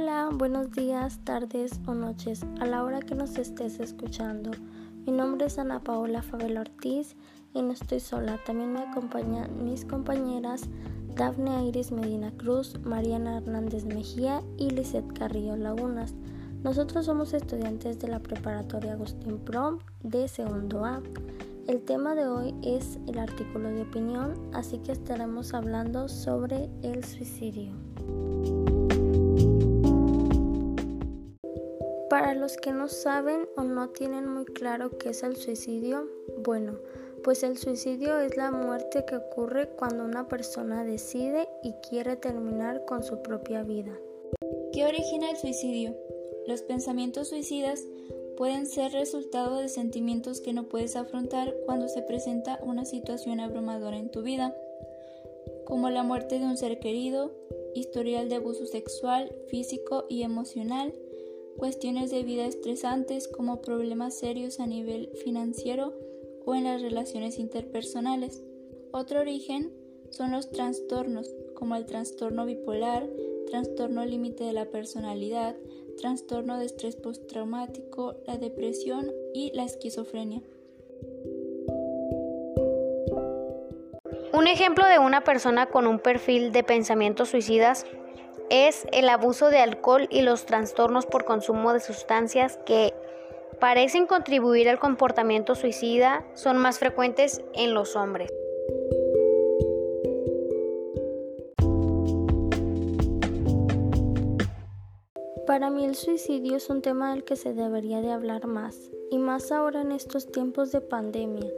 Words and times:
Hola, 0.00 0.30
buenos 0.32 0.70
días, 0.70 1.18
tardes 1.24 1.80
o 1.84 1.92
noches, 1.92 2.46
a 2.60 2.66
la 2.66 2.84
hora 2.84 3.00
que 3.00 3.16
nos 3.16 3.36
estés 3.36 3.80
escuchando. 3.80 4.52
Mi 5.04 5.10
nombre 5.10 5.48
es 5.48 5.58
Ana 5.58 5.80
Paola 5.80 6.22
Fabel 6.22 6.56
Ortiz 6.56 7.16
y 7.52 7.62
no 7.62 7.72
estoy 7.72 7.98
sola, 7.98 8.38
también 8.46 8.72
me 8.72 8.78
acompañan 8.78 9.64
mis 9.64 9.84
compañeras 9.84 10.68
Dafne 11.16 11.66
Iris 11.66 11.90
Medina 11.90 12.30
Cruz, 12.36 12.78
Mariana 12.84 13.38
Hernández 13.38 13.86
Mejía 13.86 14.40
y 14.56 14.70
Lizeth 14.70 15.18
Carrillo 15.18 15.56
Lagunas. 15.56 16.14
Nosotros 16.62 17.06
somos 17.06 17.34
estudiantes 17.34 17.98
de 17.98 18.06
la 18.06 18.20
preparatoria 18.20 18.92
Agustín 18.92 19.40
Prom 19.40 19.80
de 20.04 20.28
segundo 20.28 20.84
A. 20.84 21.02
El 21.66 21.82
tema 21.82 22.14
de 22.14 22.28
hoy 22.28 22.54
es 22.62 23.00
el 23.08 23.18
artículo 23.18 23.68
de 23.70 23.82
opinión, 23.82 24.48
así 24.54 24.78
que 24.78 24.92
estaremos 24.92 25.54
hablando 25.54 26.08
sobre 26.08 26.70
el 26.82 27.02
suicidio. 27.02 27.72
Para 32.18 32.34
los 32.34 32.56
que 32.56 32.72
no 32.72 32.88
saben 32.88 33.48
o 33.56 33.62
no 33.62 33.90
tienen 33.90 34.26
muy 34.26 34.44
claro 34.44 34.98
qué 34.98 35.10
es 35.10 35.22
el 35.22 35.36
suicidio, 35.36 36.08
bueno, 36.42 36.80
pues 37.22 37.44
el 37.44 37.56
suicidio 37.56 38.18
es 38.18 38.36
la 38.36 38.50
muerte 38.50 39.04
que 39.06 39.14
ocurre 39.14 39.68
cuando 39.68 40.04
una 40.04 40.26
persona 40.26 40.82
decide 40.82 41.48
y 41.62 41.74
quiere 41.88 42.16
terminar 42.16 42.84
con 42.86 43.04
su 43.04 43.22
propia 43.22 43.62
vida. 43.62 43.96
¿Qué 44.72 44.84
origina 44.84 45.30
el 45.30 45.36
suicidio? 45.36 45.96
Los 46.48 46.62
pensamientos 46.62 47.28
suicidas 47.28 47.84
pueden 48.36 48.66
ser 48.66 48.90
resultado 48.90 49.58
de 49.58 49.68
sentimientos 49.68 50.40
que 50.40 50.52
no 50.52 50.68
puedes 50.68 50.96
afrontar 50.96 51.54
cuando 51.66 51.86
se 51.86 52.02
presenta 52.02 52.58
una 52.64 52.84
situación 52.84 53.38
abrumadora 53.38 53.96
en 53.96 54.10
tu 54.10 54.22
vida, 54.22 54.56
como 55.66 55.88
la 55.88 56.02
muerte 56.02 56.40
de 56.40 56.46
un 56.46 56.56
ser 56.56 56.80
querido, 56.80 57.30
historial 57.76 58.28
de 58.28 58.34
abuso 58.34 58.66
sexual, 58.66 59.32
físico 59.46 60.06
y 60.08 60.24
emocional, 60.24 60.92
cuestiones 61.58 62.10
de 62.10 62.22
vida 62.22 62.46
estresantes 62.46 63.28
como 63.28 63.60
problemas 63.60 64.16
serios 64.16 64.60
a 64.60 64.66
nivel 64.66 65.10
financiero 65.22 65.92
o 66.46 66.54
en 66.54 66.64
las 66.64 66.80
relaciones 66.80 67.38
interpersonales. 67.38 68.42
Otro 68.92 69.20
origen 69.20 69.72
son 70.10 70.30
los 70.30 70.50
trastornos, 70.50 71.34
como 71.54 71.74
el 71.74 71.84
trastorno 71.84 72.46
bipolar, 72.46 73.06
trastorno 73.48 74.06
límite 74.06 74.44
de 74.44 74.52
la 74.52 74.66
personalidad, 74.66 75.56
trastorno 75.98 76.58
de 76.58 76.66
estrés 76.66 76.94
postraumático, 76.94 78.14
la 78.26 78.38
depresión 78.38 79.12
y 79.34 79.50
la 79.52 79.64
esquizofrenia. 79.64 80.42
Un 84.32 84.46
ejemplo 84.46 84.86
de 84.86 85.00
una 85.00 85.24
persona 85.24 85.66
con 85.66 85.88
un 85.88 85.98
perfil 85.98 86.52
de 86.52 86.62
pensamientos 86.62 87.30
suicidas 87.30 87.84
es 88.50 88.86
el 88.92 89.08
abuso 89.08 89.50
de 89.50 89.58
alcohol 89.58 90.06
y 90.10 90.22
los 90.22 90.46
trastornos 90.46 91.06
por 91.06 91.24
consumo 91.24 91.72
de 91.72 91.80
sustancias 91.80 92.58
que 92.64 92.94
parecen 93.60 94.06
contribuir 94.06 94.68
al 94.68 94.78
comportamiento 94.78 95.54
suicida 95.54 96.24
son 96.34 96.58
más 96.58 96.78
frecuentes 96.78 97.42
en 97.54 97.74
los 97.74 97.96
hombres. 97.96 98.30
Para 105.46 105.70
mí 105.70 105.86
el 105.86 105.94
suicidio 105.94 106.56
es 106.56 106.68
un 106.68 106.82
tema 106.82 107.10
del 107.10 107.24
que 107.24 107.34
se 107.34 107.54
debería 107.54 108.02
de 108.02 108.12
hablar 108.12 108.46
más, 108.46 108.90
y 109.10 109.18
más 109.18 109.50
ahora 109.50 109.80
en 109.80 109.92
estos 109.92 110.30
tiempos 110.30 110.72
de 110.72 110.82
pandemia, 110.82 111.50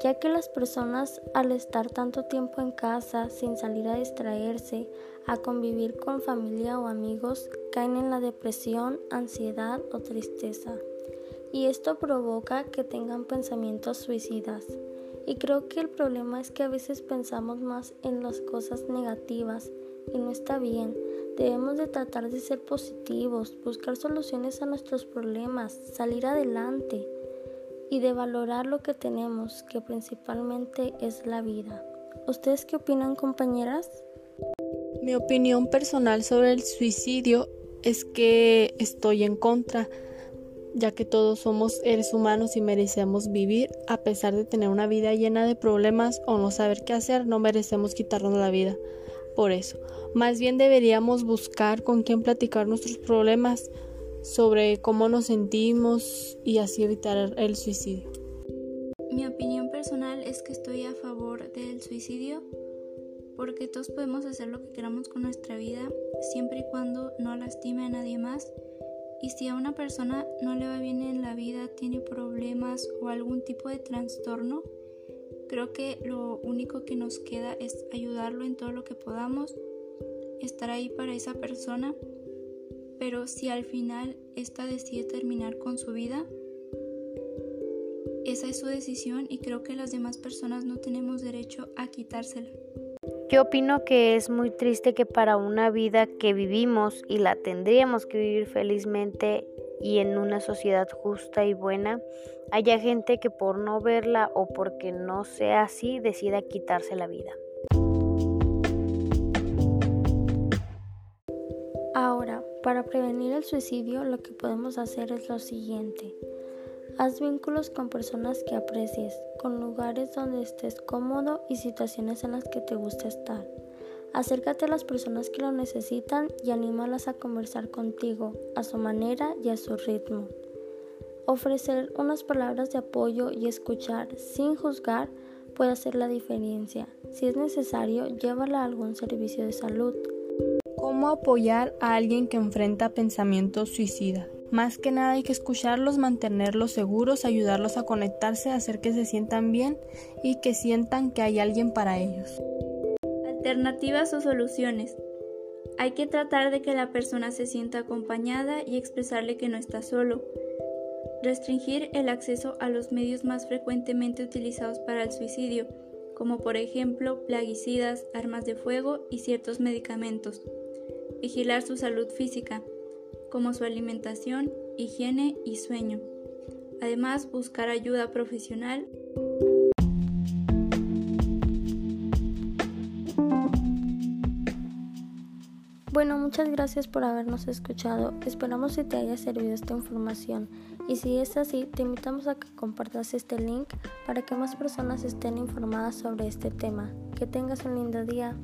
ya 0.00 0.14
que 0.14 0.28
las 0.28 0.48
personas 0.48 1.20
al 1.34 1.52
estar 1.52 1.90
tanto 1.90 2.24
tiempo 2.24 2.60
en 2.60 2.72
casa 2.72 3.28
sin 3.30 3.56
salir 3.56 3.88
a 3.88 3.96
distraerse, 3.96 4.88
a 5.26 5.36
convivir 5.36 5.96
con 5.96 6.20
familia 6.20 6.78
o 6.78 6.86
amigos, 6.86 7.48
caen 7.70 7.96
en 7.96 8.10
la 8.10 8.20
depresión, 8.20 9.00
ansiedad 9.10 9.80
o 9.92 10.00
tristeza. 10.00 10.74
Y 11.52 11.66
esto 11.66 11.98
provoca 11.98 12.64
que 12.64 12.82
tengan 12.82 13.24
pensamientos 13.24 13.98
suicidas. 13.98 14.64
Y 15.26 15.36
creo 15.36 15.68
que 15.68 15.80
el 15.80 15.88
problema 15.88 16.40
es 16.40 16.50
que 16.50 16.62
a 16.62 16.68
veces 16.68 17.02
pensamos 17.02 17.60
más 17.60 17.94
en 18.02 18.22
las 18.22 18.40
cosas 18.40 18.88
negativas 18.88 19.70
y 20.12 20.18
no 20.18 20.30
está 20.30 20.58
bien. 20.58 20.96
Debemos 21.36 21.76
de 21.76 21.86
tratar 21.86 22.28
de 22.30 22.40
ser 22.40 22.60
positivos, 22.60 23.56
buscar 23.64 23.96
soluciones 23.96 24.62
a 24.62 24.66
nuestros 24.66 25.04
problemas, 25.04 25.72
salir 25.92 26.26
adelante 26.26 27.06
y 27.92 28.00
de 28.00 28.14
valorar 28.14 28.64
lo 28.64 28.78
que 28.78 28.94
tenemos, 28.94 29.64
que 29.64 29.82
principalmente 29.82 30.94
es 31.02 31.26
la 31.26 31.42
vida. 31.42 31.84
¿Ustedes 32.26 32.64
qué 32.64 32.76
opinan 32.76 33.16
compañeras? 33.16 33.86
Mi 35.02 35.14
opinión 35.14 35.66
personal 35.66 36.24
sobre 36.24 36.52
el 36.52 36.62
suicidio 36.62 37.50
es 37.82 38.06
que 38.06 38.74
estoy 38.78 39.24
en 39.24 39.36
contra, 39.36 39.90
ya 40.74 40.92
que 40.92 41.04
todos 41.04 41.40
somos 41.40 41.80
seres 41.80 42.14
humanos 42.14 42.56
y 42.56 42.62
merecemos 42.62 43.30
vivir 43.30 43.68
a 43.88 43.98
pesar 43.98 44.34
de 44.34 44.46
tener 44.46 44.70
una 44.70 44.86
vida 44.86 45.12
llena 45.14 45.44
de 45.44 45.54
problemas 45.54 46.22
o 46.26 46.38
no 46.38 46.50
saber 46.50 46.84
qué 46.86 46.94
hacer, 46.94 47.26
no 47.26 47.40
merecemos 47.40 47.94
quitarnos 47.94 48.32
la 48.32 48.48
vida. 48.48 48.74
Por 49.36 49.52
eso, 49.52 49.76
más 50.14 50.38
bien 50.38 50.56
deberíamos 50.56 51.24
buscar 51.24 51.82
con 51.82 52.04
quién 52.04 52.22
platicar 52.22 52.66
nuestros 52.66 52.96
problemas 52.96 53.70
sobre 54.22 54.80
cómo 54.80 55.08
nos 55.08 55.26
sentimos 55.26 56.38
y 56.44 56.58
así 56.58 56.82
evitar 56.82 57.34
el 57.36 57.56
suicidio. 57.56 58.10
Mi 59.10 59.26
opinión 59.26 59.70
personal 59.70 60.22
es 60.22 60.42
que 60.42 60.52
estoy 60.52 60.84
a 60.84 60.94
favor 60.94 61.52
del 61.52 61.82
suicidio 61.82 62.42
porque 63.36 63.68
todos 63.68 63.90
podemos 63.90 64.24
hacer 64.24 64.48
lo 64.48 64.60
que 64.60 64.72
queramos 64.72 65.08
con 65.08 65.22
nuestra 65.22 65.56
vida 65.56 65.90
siempre 66.32 66.60
y 66.60 66.64
cuando 66.70 67.12
no 67.18 67.36
lastime 67.36 67.84
a 67.84 67.88
nadie 67.88 68.18
más. 68.18 68.52
Y 69.20 69.30
si 69.30 69.48
a 69.48 69.54
una 69.54 69.74
persona 69.74 70.26
no 70.40 70.54
le 70.54 70.66
va 70.66 70.78
bien 70.78 71.00
en 71.02 71.22
la 71.22 71.34
vida, 71.34 71.68
tiene 71.68 72.00
problemas 72.00 72.88
o 73.00 73.08
algún 73.08 73.44
tipo 73.44 73.68
de 73.68 73.78
trastorno, 73.78 74.62
creo 75.48 75.72
que 75.72 75.98
lo 76.04 76.38
único 76.38 76.84
que 76.84 76.96
nos 76.96 77.18
queda 77.18 77.52
es 77.60 77.84
ayudarlo 77.92 78.44
en 78.44 78.56
todo 78.56 78.72
lo 78.72 78.84
que 78.84 78.94
podamos, 78.94 79.54
estar 80.40 80.70
ahí 80.70 80.88
para 80.88 81.14
esa 81.14 81.34
persona. 81.34 81.94
Pero 83.02 83.26
si 83.26 83.48
al 83.48 83.64
final 83.64 84.14
esta 84.36 84.64
decide 84.64 85.02
terminar 85.02 85.58
con 85.58 85.76
su 85.76 85.92
vida, 85.92 86.24
esa 88.24 88.46
es 88.46 88.60
su 88.60 88.66
decisión 88.66 89.26
y 89.28 89.38
creo 89.38 89.64
que 89.64 89.74
las 89.74 89.90
demás 89.90 90.18
personas 90.18 90.64
no 90.64 90.76
tenemos 90.76 91.20
derecho 91.20 91.68
a 91.74 91.88
quitársela. 91.88 92.48
Yo 93.28 93.42
opino 93.42 93.84
que 93.84 94.14
es 94.14 94.30
muy 94.30 94.52
triste 94.52 94.94
que 94.94 95.04
para 95.04 95.36
una 95.36 95.68
vida 95.70 96.06
que 96.06 96.32
vivimos 96.32 97.02
y 97.08 97.18
la 97.18 97.34
tendríamos 97.34 98.06
que 98.06 98.18
vivir 98.18 98.46
felizmente 98.46 99.48
y 99.80 99.98
en 99.98 100.16
una 100.16 100.38
sociedad 100.38 100.88
justa 100.88 101.44
y 101.44 101.54
buena, 101.54 102.00
haya 102.52 102.78
gente 102.78 103.18
que 103.18 103.30
por 103.30 103.58
no 103.58 103.80
verla 103.80 104.30
o 104.32 104.46
porque 104.46 104.92
no 104.92 105.24
sea 105.24 105.62
así 105.62 105.98
decida 105.98 106.40
quitarse 106.40 106.94
la 106.94 107.08
vida. 107.08 107.32
Para 112.62 112.84
prevenir 112.84 113.32
el 113.32 113.44
suicidio 113.44 114.04
lo 114.04 114.18
que 114.18 114.32
podemos 114.32 114.78
hacer 114.78 115.12
es 115.12 115.28
lo 115.28 115.38
siguiente. 115.38 116.14
Haz 116.98 117.20
vínculos 117.20 117.70
con 117.70 117.88
personas 117.88 118.44
que 118.44 118.54
aprecies, 118.54 119.14
con 119.40 119.60
lugares 119.60 120.14
donde 120.14 120.42
estés 120.42 120.80
cómodo 120.80 121.44
y 121.48 121.56
situaciones 121.56 122.22
en 122.22 122.32
las 122.32 122.44
que 122.44 122.60
te 122.60 122.74
gusta 122.74 123.08
estar. 123.08 123.48
Acércate 124.12 124.66
a 124.66 124.68
las 124.68 124.84
personas 124.84 125.30
que 125.30 125.40
lo 125.40 125.52
necesitan 125.52 126.28
y 126.44 126.50
anímalas 126.50 127.08
a 127.08 127.14
conversar 127.14 127.70
contigo, 127.70 128.34
a 128.54 128.62
su 128.62 128.76
manera 128.76 129.34
y 129.42 129.48
a 129.48 129.56
su 129.56 129.76
ritmo. 129.76 130.28
Ofrecer 131.24 131.92
unas 131.96 132.24
palabras 132.24 132.70
de 132.70 132.78
apoyo 132.78 133.30
y 133.30 133.48
escuchar 133.48 134.14
sin 134.18 134.54
juzgar 134.54 135.08
puede 135.54 135.70
hacer 135.70 135.94
la 135.94 136.08
diferencia. 136.08 136.88
Si 137.10 137.26
es 137.26 137.36
necesario, 137.36 138.06
llévala 138.08 138.60
a 138.60 138.64
algún 138.64 138.96
servicio 138.96 139.46
de 139.46 139.52
salud. 139.52 139.94
¿Cómo 140.82 141.10
apoyar 141.10 141.76
a 141.80 141.94
alguien 141.94 142.26
que 142.26 142.36
enfrenta 142.36 142.88
pensamientos 142.88 143.68
suicidas? 143.68 144.26
Más 144.50 144.78
que 144.78 144.90
nada 144.90 145.12
hay 145.12 145.22
que 145.22 145.30
escucharlos, 145.30 145.96
mantenerlos 145.96 146.72
seguros, 146.72 147.24
ayudarlos 147.24 147.76
a 147.76 147.84
conectarse, 147.84 148.50
hacer 148.50 148.80
que 148.80 148.92
se 148.92 149.04
sientan 149.04 149.52
bien 149.52 149.78
y 150.24 150.40
que 150.40 150.54
sientan 150.54 151.12
que 151.12 151.22
hay 151.22 151.38
alguien 151.38 151.72
para 151.72 152.00
ellos. 152.00 152.42
Alternativas 153.28 154.12
o 154.12 154.20
soluciones. 154.20 154.96
Hay 155.78 155.92
que 155.92 156.08
tratar 156.08 156.50
de 156.50 156.62
que 156.62 156.74
la 156.74 156.90
persona 156.90 157.30
se 157.30 157.46
sienta 157.46 157.78
acompañada 157.78 158.64
y 158.66 158.76
expresarle 158.76 159.36
que 159.36 159.48
no 159.48 159.58
está 159.58 159.82
solo. 159.82 160.24
Restringir 161.22 161.90
el 161.92 162.08
acceso 162.08 162.56
a 162.58 162.68
los 162.68 162.90
medios 162.90 163.22
más 163.22 163.46
frecuentemente 163.46 164.24
utilizados 164.24 164.80
para 164.80 165.04
el 165.04 165.12
suicidio, 165.12 165.68
como 166.16 166.38
por 166.38 166.56
ejemplo 166.56 167.24
plaguicidas, 167.24 168.04
armas 168.14 168.44
de 168.44 168.56
fuego 168.56 169.06
y 169.10 169.20
ciertos 169.20 169.60
medicamentos. 169.60 170.42
Vigilar 171.22 171.62
su 171.62 171.76
salud 171.76 172.08
física 172.08 172.62
como 173.30 173.54
su 173.54 173.62
alimentación, 173.62 174.52
higiene 174.76 175.36
y 175.44 175.56
sueño. 175.56 176.00
Además, 176.82 177.30
buscar 177.30 177.68
ayuda 177.68 178.10
profesional. 178.10 178.88
Bueno, 185.92 186.18
muchas 186.18 186.50
gracias 186.50 186.88
por 186.88 187.04
habernos 187.04 187.46
escuchado. 187.46 188.12
Esperamos 188.26 188.74
que 188.74 188.82
te 188.82 188.96
haya 188.96 189.16
servido 189.16 189.54
esta 189.54 189.74
información. 189.74 190.48
Y 190.88 190.96
si 190.96 191.18
es 191.18 191.36
así, 191.36 191.66
te 191.66 191.82
invitamos 191.82 192.26
a 192.26 192.34
que 192.34 192.52
compartas 192.56 193.14
este 193.14 193.38
link 193.38 193.68
para 194.08 194.22
que 194.22 194.34
más 194.34 194.56
personas 194.56 195.04
estén 195.04 195.38
informadas 195.38 195.94
sobre 195.94 196.26
este 196.26 196.50
tema. 196.50 196.90
Que 197.14 197.28
tengas 197.28 197.64
un 197.64 197.76
lindo 197.76 198.04
día. 198.04 198.36